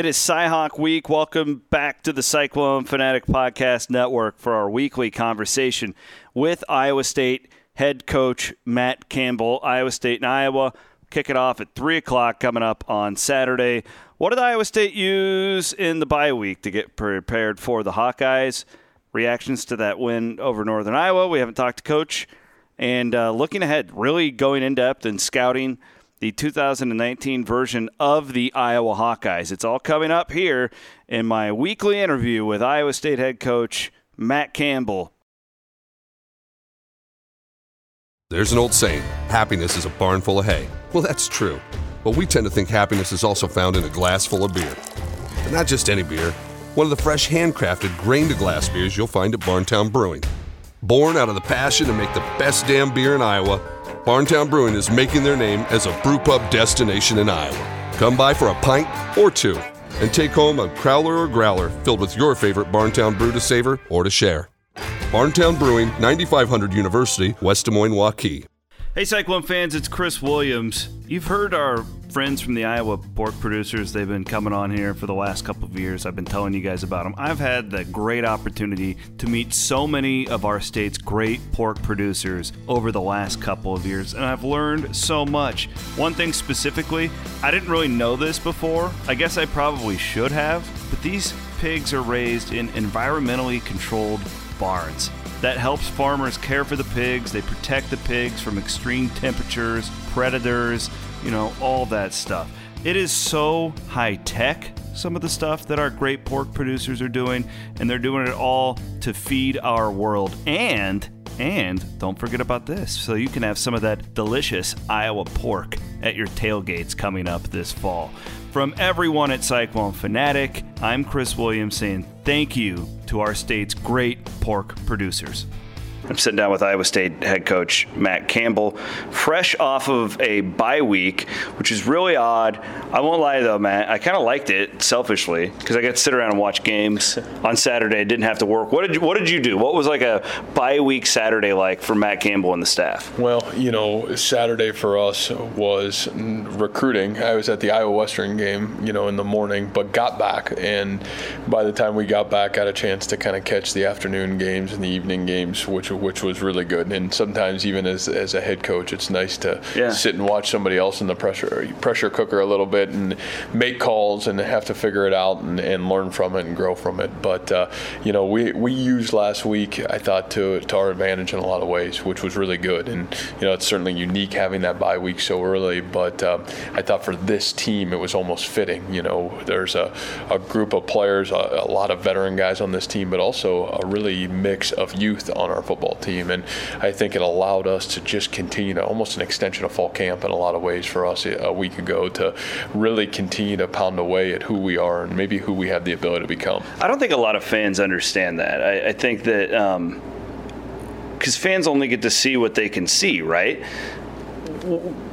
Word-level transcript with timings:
It 0.00 0.06
is 0.06 0.16
Cyhawk 0.16 0.78
Week. 0.78 1.10
Welcome 1.10 1.60
back 1.68 2.02
to 2.04 2.12
the 2.14 2.22
Cyclone 2.22 2.84
Fanatic 2.84 3.26
Podcast 3.26 3.90
Network 3.90 4.38
for 4.38 4.54
our 4.54 4.70
weekly 4.70 5.10
conversation 5.10 5.94
with 6.32 6.64
Iowa 6.70 7.04
State 7.04 7.48
head 7.74 8.06
coach 8.06 8.54
Matt 8.64 9.10
Campbell. 9.10 9.60
Iowa 9.62 9.90
State 9.90 10.20
and 10.20 10.26
Iowa 10.26 10.72
kick 11.10 11.28
it 11.28 11.36
off 11.36 11.60
at 11.60 11.74
3 11.74 11.98
o'clock 11.98 12.40
coming 12.40 12.62
up 12.62 12.82
on 12.88 13.14
Saturday. 13.14 13.84
What 14.16 14.30
did 14.30 14.38
Iowa 14.38 14.64
State 14.64 14.94
use 14.94 15.74
in 15.74 16.00
the 16.00 16.06
bye 16.06 16.32
week 16.32 16.62
to 16.62 16.70
get 16.70 16.96
prepared 16.96 17.60
for 17.60 17.82
the 17.82 17.92
Hawkeyes? 17.92 18.64
Reactions 19.12 19.66
to 19.66 19.76
that 19.76 19.98
win 19.98 20.40
over 20.40 20.64
Northern 20.64 20.94
Iowa. 20.94 21.28
We 21.28 21.40
haven't 21.40 21.56
talked 21.56 21.76
to 21.76 21.82
coach. 21.84 22.26
And 22.78 23.14
uh, 23.14 23.32
looking 23.32 23.62
ahead, 23.62 23.90
really 23.92 24.30
going 24.30 24.62
in 24.62 24.76
depth 24.76 25.04
and 25.04 25.20
scouting– 25.20 25.76
the 26.20 26.32
2019 26.32 27.44
version 27.44 27.88
of 27.98 28.34
the 28.34 28.52
Iowa 28.54 28.94
Hawkeyes. 28.94 29.50
It's 29.50 29.64
all 29.64 29.78
coming 29.78 30.10
up 30.10 30.30
here 30.30 30.70
in 31.08 31.26
my 31.26 31.50
weekly 31.50 31.98
interview 31.98 32.44
with 32.44 32.62
Iowa 32.62 32.92
State 32.92 33.18
head 33.18 33.40
coach 33.40 33.90
Matt 34.16 34.52
Campbell. 34.52 35.12
There's 38.28 38.52
an 38.52 38.58
old 38.58 38.74
saying 38.74 39.02
happiness 39.28 39.76
is 39.76 39.86
a 39.86 39.90
barn 39.90 40.20
full 40.20 40.38
of 40.38 40.44
hay. 40.44 40.68
Well, 40.92 41.02
that's 41.02 41.26
true. 41.26 41.58
But 42.04 42.16
we 42.16 42.26
tend 42.26 42.44
to 42.44 42.50
think 42.50 42.68
happiness 42.68 43.12
is 43.12 43.24
also 43.24 43.48
found 43.48 43.76
in 43.76 43.84
a 43.84 43.88
glass 43.88 44.26
full 44.26 44.44
of 44.44 44.54
beer. 44.54 44.76
And 45.38 45.52
not 45.52 45.66
just 45.66 45.88
any 45.88 46.02
beer, 46.02 46.30
one 46.74 46.84
of 46.86 46.90
the 46.90 47.02
fresh 47.02 47.28
handcrafted 47.28 47.98
grain 47.98 48.28
to 48.28 48.34
glass 48.34 48.68
beers 48.68 48.96
you'll 48.96 49.06
find 49.06 49.34
at 49.34 49.40
Barntown 49.40 49.90
Brewing. 49.90 50.22
Born 50.82 51.16
out 51.16 51.28
of 51.28 51.34
the 51.34 51.40
passion 51.40 51.86
to 51.86 51.92
make 51.92 52.12
the 52.14 52.20
best 52.38 52.66
damn 52.66 52.94
beer 52.94 53.14
in 53.14 53.22
Iowa 53.22 53.60
Barntown 54.04 54.48
Brewing 54.48 54.74
is 54.74 54.90
making 54.90 55.22
their 55.22 55.36
name 55.36 55.60
as 55.68 55.84
a 55.84 55.92
brewpub 56.00 56.50
destination 56.50 57.18
in 57.18 57.28
Iowa. 57.28 57.90
Come 57.98 58.16
by 58.16 58.32
for 58.32 58.48
a 58.48 58.54
pint 58.62 58.88
or 59.18 59.30
two 59.30 59.58
and 60.00 60.12
take 60.12 60.30
home 60.30 60.58
a 60.58 60.68
crowler 60.68 61.18
or 61.18 61.28
growler 61.28 61.68
filled 61.84 62.00
with 62.00 62.16
your 62.16 62.34
favorite 62.34 62.72
Barntown 62.72 63.18
brew 63.18 63.30
to 63.30 63.40
savor 63.40 63.78
or 63.90 64.02
to 64.02 64.08
share. 64.08 64.48
Barntown 65.12 65.58
Brewing, 65.58 65.88
9500 66.00 66.72
University, 66.72 67.34
West 67.42 67.66
Des 67.66 67.72
Moines, 67.72 67.92
Waukee. 67.92 68.46
Hey, 68.94 69.04
Cyclone 69.04 69.42
fans, 69.42 69.74
it's 69.74 69.86
Chris 69.88 70.22
Williams. 70.22 70.88
You've 71.06 71.26
heard 71.26 71.52
our 71.52 71.84
friends 72.10 72.40
from 72.40 72.54
the 72.54 72.64
Iowa 72.64 72.98
pork 72.98 73.38
producers. 73.40 73.92
They've 73.92 74.08
been 74.08 74.24
coming 74.24 74.52
on 74.52 74.70
here 74.70 74.94
for 74.94 75.06
the 75.06 75.14
last 75.14 75.44
couple 75.44 75.64
of 75.64 75.78
years. 75.78 76.06
I've 76.06 76.16
been 76.16 76.24
telling 76.24 76.52
you 76.52 76.60
guys 76.60 76.82
about 76.82 77.04
them. 77.04 77.14
I've 77.16 77.38
had 77.38 77.70
the 77.70 77.84
great 77.84 78.24
opportunity 78.24 78.96
to 79.18 79.26
meet 79.26 79.54
so 79.54 79.86
many 79.86 80.26
of 80.28 80.44
our 80.44 80.60
state's 80.60 80.98
great 80.98 81.40
pork 81.52 81.80
producers 81.82 82.52
over 82.66 82.90
the 82.90 83.00
last 83.00 83.40
couple 83.40 83.74
of 83.74 83.86
years, 83.86 84.14
and 84.14 84.24
I've 84.24 84.42
learned 84.42 84.94
so 84.96 85.24
much. 85.24 85.66
One 85.96 86.14
thing 86.14 86.32
specifically, 86.32 87.10
I 87.42 87.50
didn't 87.50 87.70
really 87.70 87.88
know 87.88 88.16
this 88.16 88.38
before. 88.38 88.90
I 89.06 89.14
guess 89.14 89.38
I 89.38 89.46
probably 89.46 89.96
should 89.96 90.32
have, 90.32 90.68
but 90.90 91.00
these 91.02 91.32
pigs 91.60 91.92
are 91.92 92.02
raised 92.02 92.52
in 92.52 92.68
environmentally 92.70 93.64
controlled 93.64 94.20
barns 94.58 95.10
that 95.40 95.56
helps 95.56 95.88
farmers 95.88 96.36
care 96.36 96.64
for 96.64 96.76
the 96.76 96.84
pigs. 96.84 97.32
They 97.32 97.42
protect 97.42 97.90
the 97.90 97.96
pigs 97.98 98.40
from 98.40 98.58
extreme 98.58 99.08
temperatures, 99.10 99.90
predators, 100.10 100.90
you 101.24 101.30
know, 101.30 101.52
all 101.60 101.86
that 101.86 102.12
stuff. 102.12 102.50
It 102.84 102.96
is 102.96 103.12
so 103.12 103.74
high 103.88 104.16
tech, 104.16 104.72
some 104.94 105.16
of 105.16 105.22
the 105.22 105.28
stuff 105.28 105.66
that 105.66 105.78
our 105.78 105.90
great 105.90 106.24
pork 106.24 106.52
producers 106.54 107.02
are 107.02 107.08
doing, 107.08 107.48
and 107.78 107.88
they're 107.88 107.98
doing 107.98 108.26
it 108.26 108.34
all 108.34 108.78
to 109.00 109.12
feed 109.12 109.58
our 109.58 109.90
world. 109.90 110.34
And, 110.46 111.08
and 111.38 111.98
don't 111.98 112.18
forget 112.18 112.40
about 112.40 112.66
this. 112.66 112.92
So 112.92 113.14
you 113.14 113.28
can 113.28 113.42
have 113.42 113.58
some 113.58 113.74
of 113.74 113.82
that 113.82 114.14
delicious 114.14 114.74
Iowa 114.88 115.24
pork 115.24 115.76
at 116.02 116.16
your 116.16 116.26
tailgates 116.28 116.96
coming 116.96 117.28
up 117.28 117.42
this 117.44 117.72
fall. 117.72 118.10
From 118.50 118.74
everyone 118.78 119.30
at 119.30 119.44
Cyclone 119.44 119.92
Fanatic, 119.92 120.64
I'm 120.82 121.04
Chris 121.04 121.36
Williams 121.36 121.76
saying 121.76 122.04
thank 122.30 122.56
you 122.56 122.88
to 123.08 123.18
our 123.18 123.34
state's 123.34 123.74
great 123.74 124.24
pork 124.40 124.76
producers. 124.86 125.46
I'm 126.08 126.18
sitting 126.18 126.36
down 126.36 126.50
with 126.50 126.62
Iowa 126.62 126.84
State 126.84 127.22
head 127.22 127.46
coach 127.46 127.86
Matt 127.94 128.26
Campbell, 128.28 128.72
fresh 129.10 129.54
off 129.60 129.88
of 129.88 130.20
a 130.20 130.40
bye 130.40 130.82
week, 130.82 131.28
which 131.58 131.70
is 131.70 131.86
really 131.86 132.16
odd. 132.16 132.58
I 132.92 133.00
won't 133.00 133.20
lie 133.20 133.40
though, 133.40 133.58
Matt. 133.58 133.88
I 133.88 133.98
kind 133.98 134.16
of 134.16 134.24
liked 134.24 134.50
it 134.50 134.82
selfishly 134.82 135.50
because 135.58 135.76
I 135.76 135.82
got 135.82 135.92
to 135.92 135.96
sit 135.96 136.14
around 136.14 136.30
and 136.30 136.40
watch 136.40 136.64
games 136.64 137.18
on 137.44 137.56
Saturday. 137.56 138.04
Didn't 138.04 138.24
have 138.24 138.38
to 138.38 138.46
work. 138.46 138.72
What 138.72 138.86
did 138.86 138.96
you, 138.96 139.00
what 139.00 139.18
did 139.18 139.30
you 139.30 139.40
do? 139.40 139.56
What 139.56 139.74
was 139.74 139.86
like 139.86 140.02
a 140.02 140.24
bye 140.54 140.80
week 140.80 141.06
Saturday 141.06 141.52
like 141.52 141.80
for 141.80 141.94
Matt 141.94 142.20
Campbell 142.20 142.54
and 142.54 142.62
the 142.62 142.66
staff? 142.66 143.16
Well, 143.18 143.46
you 143.54 143.70
know, 143.70 144.14
Saturday 144.16 144.72
for 144.72 144.98
us 144.98 145.30
was 145.30 146.08
recruiting. 146.14 147.22
I 147.22 147.34
was 147.34 147.48
at 147.48 147.60
the 147.60 147.70
Iowa 147.70 147.90
Western 147.92 148.36
game, 148.36 148.84
you 148.84 148.92
know, 148.92 149.08
in 149.08 149.16
the 149.16 149.24
morning, 149.24 149.70
but 149.72 149.92
got 149.92 150.18
back, 150.18 150.52
and 150.58 151.04
by 151.48 151.62
the 151.62 151.72
time 151.72 151.94
we 151.94 152.06
got 152.06 152.30
back, 152.30 152.54
got 152.54 152.66
a 152.66 152.72
chance 152.72 153.06
to 153.08 153.16
kind 153.16 153.36
of 153.36 153.44
catch 153.44 153.74
the 153.74 153.84
afternoon 153.84 154.38
games 154.38 154.72
and 154.72 154.82
the 154.82 154.88
evening 154.88 155.26
games, 155.26 155.68
which 155.68 155.89
which 155.96 156.22
was 156.22 156.42
really 156.42 156.64
good. 156.64 156.92
And 156.92 157.12
sometimes 157.12 157.66
even 157.66 157.86
as, 157.86 158.08
as 158.08 158.34
a 158.34 158.40
head 158.40 158.62
coach, 158.62 158.92
it's 158.92 159.10
nice 159.10 159.36
to 159.38 159.62
yeah. 159.74 159.90
sit 159.90 160.14
and 160.14 160.24
watch 160.24 160.50
somebody 160.50 160.76
else 160.76 161.00
in 161.00 161.06
the 161.06 161.14
pressure 161.14 161.72
pressure 161.80 162.10
cooker 162.10 162.40
a 162.40 162.46
little 162.46 162.66
bit 162.66 162.90
and 162.90 163.16
make 163.52 163.78
calls 163.80 164.26
and 164.26 164.38
have 164.38 164.64
to 164.66 164.74
figure 164.74 165.06
it 165.06 165.14
out 165.14 165.40
and, 165.42 165.60
and 165.60 165.88
learn 165.88 166.10
from 166.10 166.36
it 166.36 166.46
and 166.46 166.56
grow 166.56 166.74
from 166.74 167.00
it. 167.00 167.22
But 167.22 167.50
uh, 167.52 167.70
you 168.04 168.12
know, 168.12 168.26
we 168.26 168.52
we 168.52 168.72
used 168.72 169.12
last 169.12 169.44
week, 169.44 169.80
I 169.90 169.98
thought, 169.98 170.30
to 170.32 170.60
to 170.60 170.76
our 170.76 170.90
advantage 170.90 171.32
in 171.32 171.38
a 171.38 171.46
lot 171.46 171.62
of 171.62 171.68
ways, 171.68 172.04
which 172.04 172.22
was 172.22 172.36
really 172.36 172.58
good. 172.58 172.88
And 172.88 173.08
you 173.40 173.46
know, 173.46 173.52
it's 173.52 173.66
certainly 173.66 173.92
unique 173.92 174.34
having 174.34 174.60
that 174.62 174.78
bye 174.78 174.98
week 174.98 175.20
so 175.20 175.42
early. 175.42 175.80
But 175.80 176.22
uh, 176.22 176.38
I 176.74 176.82
thought 176.82 177.04
for 177.04 177.16
this 177.16 177.52
team, 177.52 177.92
it 177.92 177.98
was 177.98 178.14
almost 178.14 178.46
fitting. 178.46 178.92
You 178.92 179.02
know, 179.02 179.38
there's 179.46 179.74
a, 179.74 179.94
a 180.30 180.38
group 180.38 180.72
of 180.72 180.86
players, 180.86 181.30
a, 181.30 181.34
a 181.34 181.70
lot 181.70 181.90
of 181.90 182.00
veteran 182.00 182.36
guys 182.36 182.60
on 182.60 182.72
this 182.72 182.86
team, 182.86 183.10
but 183.10 183.20
also 183.20 183.66
a 183.82 183.86
really 183.86 184.28
mix 184.28 184.72
of 184.72 184.94
youth 184.94 185.30
on 185.34 185.50
our 185.50 185.62
football 185.62 185.79
football 185.80 185.96
team. 186.00 186.30
And 186.30 186.44
I 186.80 186.92
think 186.92 187.14
it 187.14 187.22
allowed 187.22 187.66
us 187.66 187.86
to 187.94 188.00
just 188.00 188.32
continue 188.32 188.74
to 188.74 188.84
almost 188.84 189.16
an 189.16 189.22
extension 189.22 189.64
of 189.64 189.72
fall 189.72 189.90
camp 189.90 190.24
in 190.24 190.30
a 190.30 190.36
lot 190.36 190.54
of 190.54 190.62
ways 190.62 190.86
for 190.86 191.06
us 191.06 191.26
a 191.26 191.52
week 191.52 191.78
ago 191.78 192.08
to 192.10 192.34
really 192.74 193.06
continue 193.06 193.56
to 193.56 193.66
pound 193.66 193.98
away 193.98 194.34
at 194.34 194.42
who 194.42 194.58
we 194.58 194.76
are 194.76 195.04
and 195.04 195.16
maybe 195.16 195.38
who 195.38 195.52
we 195.52 195.68
have 195.68 195.84
the 195.84 195.92
ability 195.92 196.22
to 196.22 196.28
become. 196.28 196.62
I 196.80 196.88
don't 196.88 196.98
think 196.98 197.12
a 197.12 197.16
lot 197.16 197.36
of 197.36 197.42
fans 197.42 197.80
understand 197.80 198.38
that. 198.40 198.62
I, 198.62 198.88
I 198.88 198.92
think 198.92 199.22
that 199.24 199.48
because 201.18 201.36
um, 201.36 201.42
fans 201.42 201.66
only 201.66 201.88
get 201.88 202.02
to 202.02 202.10
see 202.10 202.36
what 202.36 202.54
they 202.54 202.68
can 202.68 202.86
see, 202.86 203.22
right? 203.22 203.62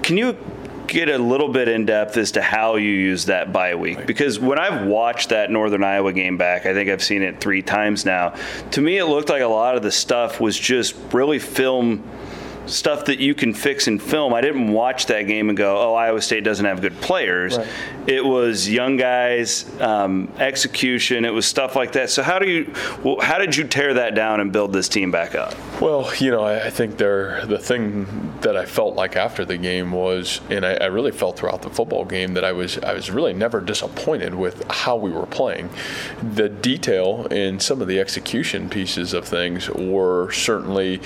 Can 0.04 0.18
you 0.18 0.38
get 0.88 1.10
a 1.10 1.18
little 1.18 1.50
bit 1.50 1.68
in 1.68 1.86
depth 1.86 2.18
as 2.18 2.32
to 2.32 2.42
how 2.42 2.76
you 2.76 2.92
use 2.92 3.26
that 3.26 3.52
bye 3.52 3.76
week 3.76 4.06
because 4.06 4.40
when 4.40 4.60
I've 4.60 4.86
watched 4.86 5.30
that 5.30 5.52
Northern 5.52 5.84
Iowa 5.84 6.14
game 6.14 6.38
back, 6.38 6.66
I 6.66 6.74
think 6.74 6.90
I've 6.90 7.04
seen 7.04 7.22
it 7.22 7.40
three 7.40 7.62
times 7.62 8.06
now. 8.06 8.34
To 8.72 8.82
me, 8.82 8.98
it 8.98 9.06
looked 9.06 9.30
like 9.30 9.42
a 9.42 9.48
lot 9.48 9.76
of 9.76 9.84
the 9.84 9.92
stuff 9.92 10.40
was 10.40 10.58
just 10.58 10.96
really 11.14 11.40
film 11.40 12.04
stuff 12.70 13.06
that 13.06 13.20
you 13.20 13.34
can 13.34 13.54
fix 13.54 13.88
in 13.88 14.00
film. 14.00 14.34
I 14.34 14.42
didn't 14.42 14.72
watch 14.72 15.08
that 15.08 15.24
game 15.24 15.50
and 15.50 15.58
go, 15.58 15.78
"Oh, 15.78 15.94
Iowa 15.94 16.22
State 16.22 16.44
doesn't 16.44 16.66
have 16.66 16.82
good 16.82 17.00
players." 17.02 17.58
Right. 17.58 17.68
It 18.08 18.24
was 18.24 18.70
young 18.70 18.98
guys, 18.98 19.66
um, 19.80 20.32
execution. 20.38 21.26
It 21.26 21.34
was 21.34 21.46
stuff 21.46 21.76
like 21.76 21.94
that. 21.94 22.10
So 22.10 22.24
how 22.24 22.40
do 22.40 22.50
you, 22.50 22.74
well, 23.04 23.20
how 23.22 23.38
did 23.38 23.56
you 23.56 23.64
tear 23.64 23.96
that 23.96 24.16
down 24.16 24.40
and 24.40 24.52
build 24.52 24.74
this 24.74 24.90
team 24.90 25.12
back 25.12 25.36
up? 25.36 25.56
Well, 25.82 26.10
you 26.20 26.32
know, 26.32 26.44
I, 26.44 26.68
I 26.68 26.70
think 26.70 26.98
there 26.98 27.46
the 27.46 27.60
thing 27.60 28.27
that 28.48 28.56
I 28.56 28.66
felt 28.66 28.96
like 28.96 29.18
after 29.18 29.44
the 29.44 29.58
game 29.58 29.92
was, 29.92 30.40
and 30.50 30.66
I, 30.66 30.76
I 30.76 30.86
really 30.86 31.12
felt 31.12 31.38
throughout 31.38 31.62
the 31.64 31.70
football 31.70 32.06
game 32.06 32.34
that 32.36 32.46
I 32.46 32.54
was 32.54 32.78
I 32.80 32.94
was 32.94 33.12
really 33.12 33.34
never 33.34 33.60
disappointed 33.60 34.34
with 34.34 34.64
how 34.72 34.96
we 34.96 35.12
were 35.12 35.26
playing. 35.26 35.70
The 36.22 36.48
detail 36.48 37.28
and 37.30 37.62
some 37.62 37.82
of 37.82 37.90
the 37.90 38.00
execution 38.00 38.70
pieces 38.70 39.14
of 39.14 39.26
things 39.26 39.70
were 39.70 40.32
certainly 40.32 41.02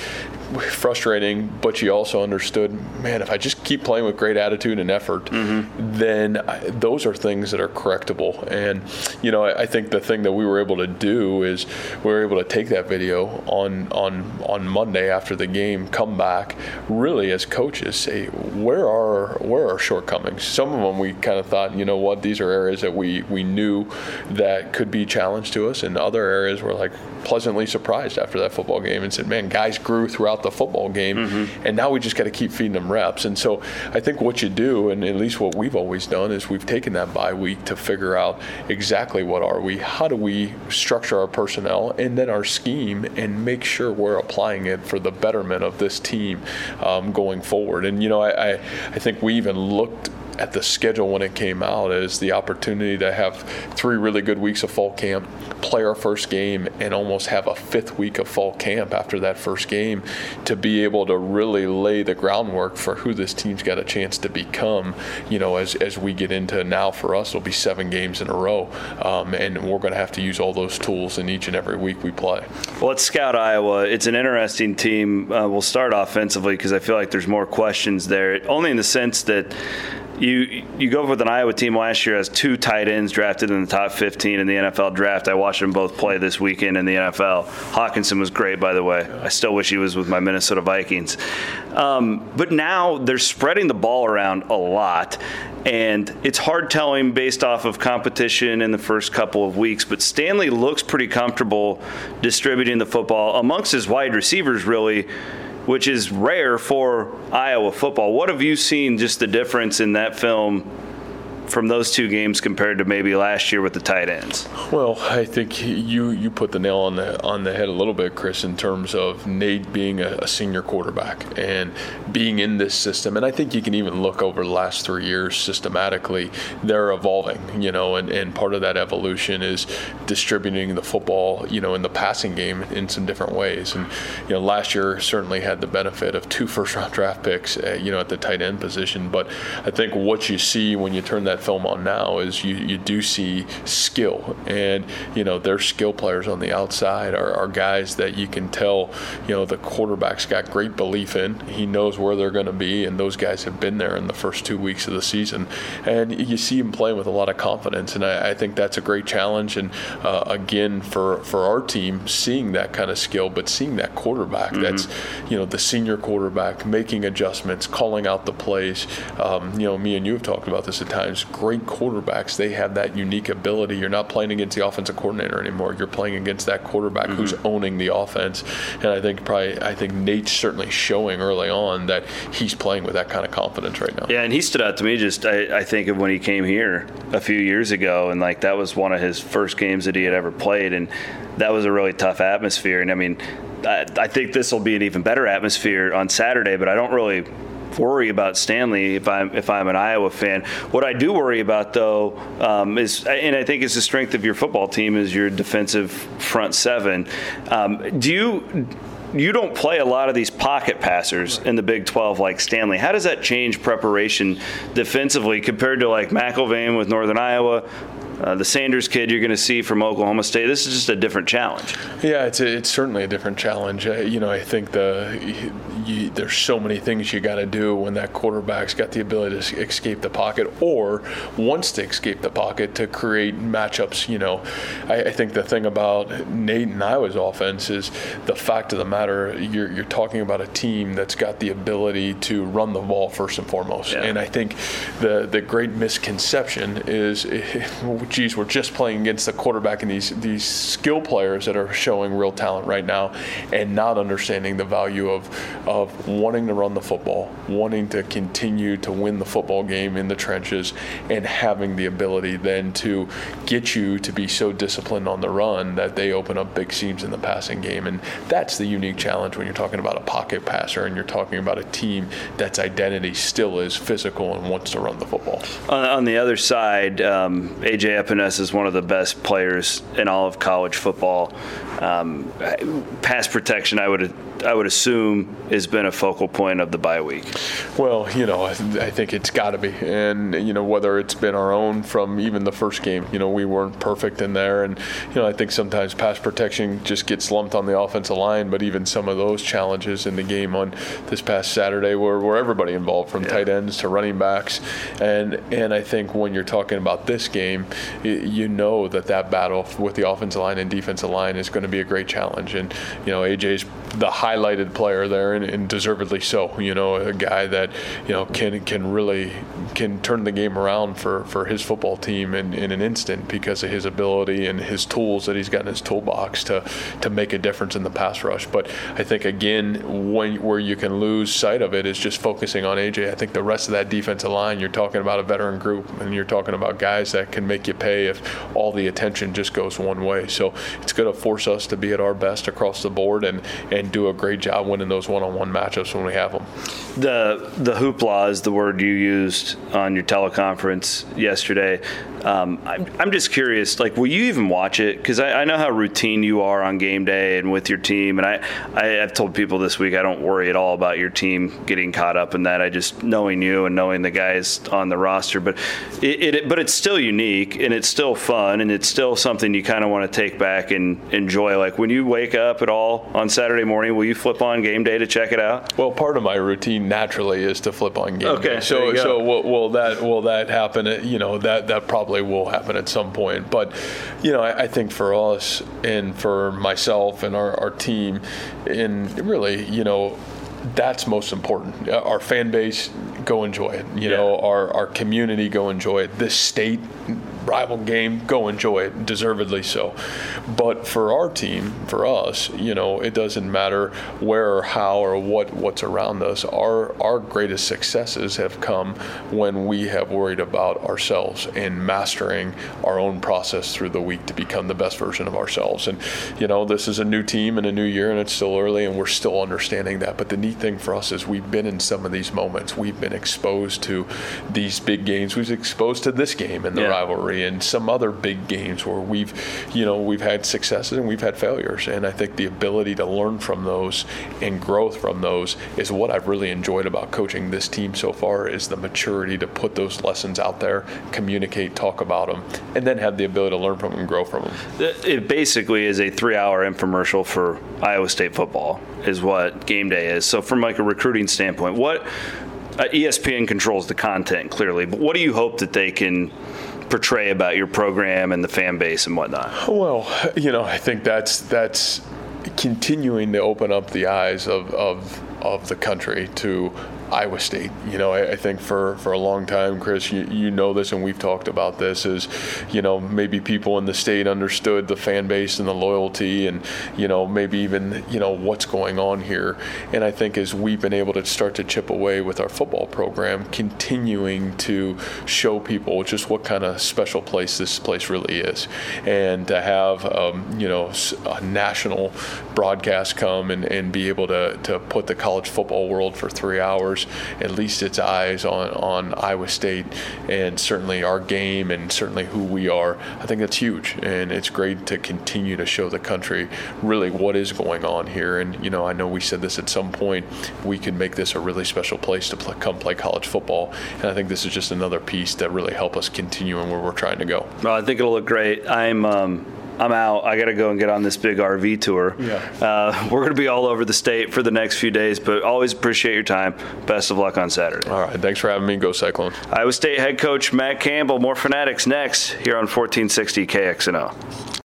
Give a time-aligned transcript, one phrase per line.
[0.59, 4.91] frustrating but you also understood, man, if I just keep playing with great attitude and
[4.91, 5.97] effort, mm-hmm.
[5.97, 8.45] then I, those are things that are correctable.
[8.51, 8.81] And,
[9.23, 11.65] you know, I, I, think the thing that we were able to do is
[12.03, 16.17] we were able to take that video on, on, on Monday after the game, come
[16.17, 16.55] back,
[16.89, 20.43] really as coaches say, where are, where are shortcomings?
[20.43, 23.23] Some of them we kind of thought, you know what, these are areas that we,
[23.23, 23.87] we knew
[24.29, 26.91] that could be challenged to us, and other areas were like
[27.23, 31.17] pleasantly surprised after that football game and said, man, guys grew throughout the football game.
[31.17, 31.67] Mm-hmm Mm-hmm.
[31.67, 33.25] And now we just got to keep feeding them reps.
[33.25, 33.61] And so
[33.93, 36.93] I think what you do, and at least what we've always done, is we've taken
[36.93, 41.27] that bye week to figure out exactly what are we, how do we structure our
[41.27, 45.77] personnel, and then our scheme, and make sure we're applying it for the betterment of
[45.77, 46.41] this team
[46.81, 47.85] um, going forward.
[47.85, 50.09] And you know, I, I, I think we even looked
[50.41, 53.37] at the schedule when it came out is the opportunity to have
[53.75, 55.29] three really good weeks of fall camp,
[55.61, 59.37] play our first game, and almost have a fifth week of fall camp after that
[59.37, 60.01] first game
[60.45, 64.17] to be able to really lay the groundwork for who this team's got a chance
[64.17, 64.95] to become.
[65.29, 68.27] You know, as as we get into now for us, it'll be seven games in
[68.27, 68.67] a row,
[69.03, 71.77] um, and we're going to have to use all those tools in each and every
[71.77, 72.43] week we play.
[72.79, 73.83] Well, let's scout Iowa.
[73.83, 75.31] It's an interesting team.
[75.31, 78.83] Uh, we'll start offensively because I feel like there's more questions there, only in the
[78.83, 79.53] sense that
[80.21, 83.61] you you go with an Iowa team last year as two tight ends drafted in
[83.61, 85.27] the top 15 in the NFL draft.
[85.27, 87.45] I watched them both play this weekend in the NFL.
[87.45, 89.01] Hockenson was great, by the way.
[89.01, 91.17] I still wish he was with my Minnesota Vikings.
[91.73, 95.17] Um, but now they're spreading the ball around a lot,
[95.65, 99.85] and it's hard telling based off of competition in the first couple of weeks.
[99.85, 101.81] But Stanley looks pretty comfortable
[102.21, 105.07] distributing the football amongst his wide receivers, really
[105.71, 108.11] which is rare for Iowa football.
[108.11, 110.69] What have you seen just the difference in that film
[111.51, 114.47] from those two games compared to maybe last year with the tight ends?
[114.71, 117.93] Well, I think you you put the nail on the on the head a little
[117.93, 121.73] bit, Chris, in terms of Nate being a, a senior quarterback and
[122.11, 123.17] being in this system.
[123.17, 126.31] And I think you can even look over the last three years systematically,
[126.63, 129.67] they're evolving, you know, and, and part of that evolution is
[130.05, 133.75] distributing the football, you know, in the passing game in some different ways.
[133.75, 133.87] And
[134.23, 137.77] you know, last year certainly had the benefit of two first round draft picks, uh,
[137.81, 139.09] you know, at the tight end position.
[139.09, 139.27] But
[139.65, 142.77] I think what you see when you turn that film on now is you, you
[142.77, 144.35] do see skill.
[144.45, 144.85] And,
[145.15, 148.91] you know, their skill players on the outside are, are guys that you can tell,
[149.27, 151.39] you know, the quarterback's got great belief in.
[151.41, 154.13] He knows where they're going to be, and those guys have been there in the
[154.13, 155.47] first two weeks of the season.
[155.85, 157.95] And you see him playing with a lot of confidence.
[157.95, 159.57] And I, I think that's a great challenge.
[159.57, 159.71] And
[160.01, 164.51] uh, again, for, for our team, seeing that kind of skill, but seeing that quarterback
[164.51, 164.61] mm-hmm.
[164.61, 164.87] that's,
[165.29, 168.87] you know, the senior quarterback making adjustments, calling out the plays.
[169.19, 172.49] Um, you know, me and you have talked about this at times great quarterbacks, they
[172.49, 173.77] have that unique ability.
[173.77, 175.73] You're not playing against the offensive coordinator anymore.
[175.73, 177.15] You're playing against that quarterback mm-hmm.
[177.15, 178.43] who's owning the offense.
[178.75, 182.93] And I think probably I think Nate's certainly showing early on that he's playing with
[182.93, 184.07] that kind of confidence right now.
[184.09, 186.43] Yeah, and he stood out to me just I, I think of when he came
[186.43, 189.95] here a few years ago, and like that was one of his first games that
[189.95, 190.87] he had ever played, and
[191.37, 192.81] that was a really tough atmosphere.
[192.81, 193.17] And I mean,
[193.65, 196.91] I, I think this will be an even better atmosphere on Saturday, but I don't
[196.91, 197.23] really
[197.77, 200.43] worry about Stanley if I'm if I'm an Iowa fan.
[200.71, 204.25] What I do worry about though um, is, and I think it's the strength of
[204.25, 207.07] your football team is your defensive front seven.
[207.49, 208.67] Um, do you?
[209.13, 212.77] You don't play a lot of these pocket passers in the Big 12 like Stanley.
[212.77, 214.39] How does that change preparation
[214.73, 217.69] defensively compared to like McElvain with Northern Iowa,
[218.21, 220.45] uh, the Sanders kid you're going to see from Oklahoma State.
[220.45, 221.75] This is just a different challenge.
[222.03, 223.87] Yeah, it's a, it's certainly a different challenge.
[223.87, 225.19] Uh, you know, I think the
[225.85, 229.39] you, there's so many things you got to do when that quarterback's got the ability
[229.39, 231.01] to escape the pocket or
[231.35, 234.07] wants to escape the pocket to create matchups.
[234.07, 234.43] You know,
[234.87, 237.91] I, I think the thing about Nate and Iowa's offense is
[238.27, 242.13] the fact of the matter you're you're talking about a team that's got the ability
[242.15, 243.93] to run the ball first and foremost.
[243.93, 244.03] Yeah.
[244.03, 244.55] And I think
[244.99, 247.25] the the great misconception is
[248.11, 252.13] geez, we're just playing against the quarterback and these these skill players that are showing
[252.13, 253.13] real talent right now,
[253.51, 255.29] and not understanding the value of
[255.67, 260.07] of wanting to run the football, wanting to continue to win the football game in
[260.07, 260.73] the trenches,
[261.09, 263.07] and having the ability then to
[263.45, 267.03] get you to be so disciplined on the run that they open up big seams
[267.03, 270.45] in the passing game, and that's the unique challenge when you're talking about a pocket
[270.45, 272.07] passer and you're talking about a team
[272.37, 275.41] that's identity still is physical and wants to run the football.
[275.69, 280.07] On, on the other side, um, AJ Epenesa is one of the best players in
[280.07, 281.33] all of college football.
[281.79, 282.31] Um,
[283.01, 287.01] pass protection, I would I would assume has been a focal point of the bye
[287.01, 287.25] week.
[287.77, 290.99] Well, you know, I, th- I think it's got to be, and you know whether
[290.99, 293.05] it's been our own from even the first game.
[293.11, 294.77] You know, we weren't perfect in there, and
[295.09, 298.63] you know I think sometimes pass protection just gets lumped on the offensive line, but
[298.63, 300.73] even some of those challenges in the game on
[301.07, 303.29] this past Saturday were, were everybody involved, from yeah.
[303.29, 304.61] tight ends to running backs,
[304.99, 307.65] and and I think when you're talking about this game,
[308.03, 311.69] you know that that battle with the offensive line and defensive line is going to
[311.69, 312.73] be a great challenge, and
[313.05, 313.65] you know AJ's
[313.97, 316.59] the highlighted player there, and, and, deservedly so.
[316.59, 317.71] You know, a guy that
[318.07, 319.31] you know can can really
[319.75, 323.63] can turn the game around for, for his football team in, in an instant because
[323.63, 326.63] of his ability and his tools that he's got in his toolbox to
[327.01, 328.45] to make a difference in the pass rush.
[328.47, 332.65] But I think again, when where you can lose sight of it is just focusing
[332.65, 333.11] on AJ.
[333.11, 336.13] I think the rest of that defensive line, you're talking about a veteran group, and
[336.13, 338.21] you're talking about guys that can make you pay if
[338.55, 340.27] all the attention just goes one way.
[340.27, 343.41] So it's going to force us to be at our best across the board and
[343.71, 346.45] and do a great job winning those one-on-one matchups when we have them.
[346.95, 351.81] The the hoopla is the word you used on your teleconference yesterday.
[352.23, 354.97] Um, I'm, I'm just curious, like, will you even watch it?
[354.97, 358.19] Because I, I, know how routine you are on game day and with your team.
[358.19, 361.09] And I, I, have told people this week I don't worry at all about your
[361.09, 362.61] team getting caught up in that.
[362.61, 365.39] I just knowing you and knowing the guys on the roster.
[365.39, 365.57] But
[366.01, 369.63] it, it but it's still unique and it's still fun and it's still something you
[369.63, 371.57] kind of want to take back and enjoy.
[371.57, 374.83] Like when you wake up at all on Saturday morning, will you flip on game
[374.83, 375.77] day to check it out?
[375.77, 378.59] Well, part of my routine naturally is to flip on game okay, day.
[378.59, 380.87] So so will, will that will that happen?
[380.87, 383.49] Uh, you know that that probably probably will happen at some point.
[383.51, 383.73] But,
[384.23, 388.21] you know, I, I think for us and for myself and our, our team,
[388.65, 390.17] and really, you know,
[390.75, 391.87] that's most important.
[391.87, 392.89] Uh, our fan base,
[393.23, 393.85] go enjoy it.
[393.95, 394.17] You yeah.
[394.17, 396.17] know, our, our community, go enjoy it.
[396.17, 396.79] This state,
[397.45, 399.95] rival game, go enjoy it, deservedly so.
[400.55, 405.17] But for our team, for us, you know, it doesn't matter where or how or
[405.19, 406.45] what what's around us.
[406.45, 408.95] Our our greatest successes have come
[409.31, 414.33] when we have worried about ourselves and mastering our own process through the week to
[414.33, 415.87] become the best version of ourselves.
[415.87, 415.99] And
[416.39, 418.85] you know, this is a new team and a new year, and it's still early,
[418.85, 420.17] and we're still understanding that.
[420.17, 422.77] But the neat thing for us is we've been in some of these moments.
[422.77, 424.05] We've been exposed to
[424.49, 425.35] these big games.
[425.35, 426.87] We've exposed to this game in the yeah.
[426.87, 429.33] rivalry and some other big games where we've,
[429.73, 431.87] you know, we've had successes and we've had failures.
[431.87, 434.05] And I think the ability to learn from those
[434.41, 438.47] and growth from those is what I've really enjoyed about coaching this team so far
[438.47, 442.43] is the maturity to put those lessons out there, communicate, talk about them,
[442.75, 444.53] and then have the ability to learn from them and grow from them.
[445.05, 450.25] It basically is a three-hour infomercial for Iowa State football is what game day is.
[450.25, 452.05] So from like a recruiting standpoint, what
[452.77, 456.31] uh, ESPN controls the content clearly, but what do you hope that they can
[456.91, 459.67] portray about your program and the fan base and whatnot?
[459.67, 462.01] Well, you know, I think that's that's
[462.57, 466.71] continuing to open up the eyes of, of of the country to
[467.11, 467.71] Iowa State.
[467.89, 470.93] You know, I, I, think for, for a long time, Chris, you, you know this,
[470.93, 472.29] and we've talked about this, is,
[472.71, 476.65] you know, maybe people in the state understood the fan base and the loyalty and,
[476.95, 479.57] you know, maybe even, you know, what's going on here.
[479.91, 482.87] And I think as we've been able to start to chip away with our football
[482.87, 488.69] program, continuing to show people just what kind of special place this place really is.
[489.05, 490.91] And to have, um, you know,
[491.25, 492.13] a national
[492.55, 496.59] broadcast come and, and be able to, to put the college football world for three
[496.59, 497.00] hours
[497.39, 499.85] at least its eyes on, on Iowa State
[500.29, 502.97] and certainly our game and certainly who we are.
[503.19, 506.49] I think that's huge, and it's great to continue to show the country
[506.81, 508.39] really what is going on here.
[508.39, 510.25] And you know, I know we said this at some point.
[510.63, 514.05] We can make this a really special place to play, come play college football, and
[514.05, 516.91] I think this is just another piece that really help us continue in where we're
[516.91, 517.47] trying to go.
[517.63, 518.67] Well, I think it'll look great.
[518.69, 519.05] I'm.
[519.05, 520.25] Um I'm out.
[520.25, 522.15] I got to go and get on this big RV tour.
[522.19, 522.35] Yeah.
[522.61, 525.41] Uh, we're going to be all over the state for the next few days, but
[525.41, 526.53] always appreciate your time.
[526.85, 527.89] Best of luck on Saturday.
[527.89, 528.19] All right.
[528.19, 528.77] Thanks for having me.
[528.77, 529.33] Go Cyclone.
[529.51, 531.17] Iowa State head coach Matt Campbell.
[531.17, 534.60] More fanatics next here on 1460 KXNO.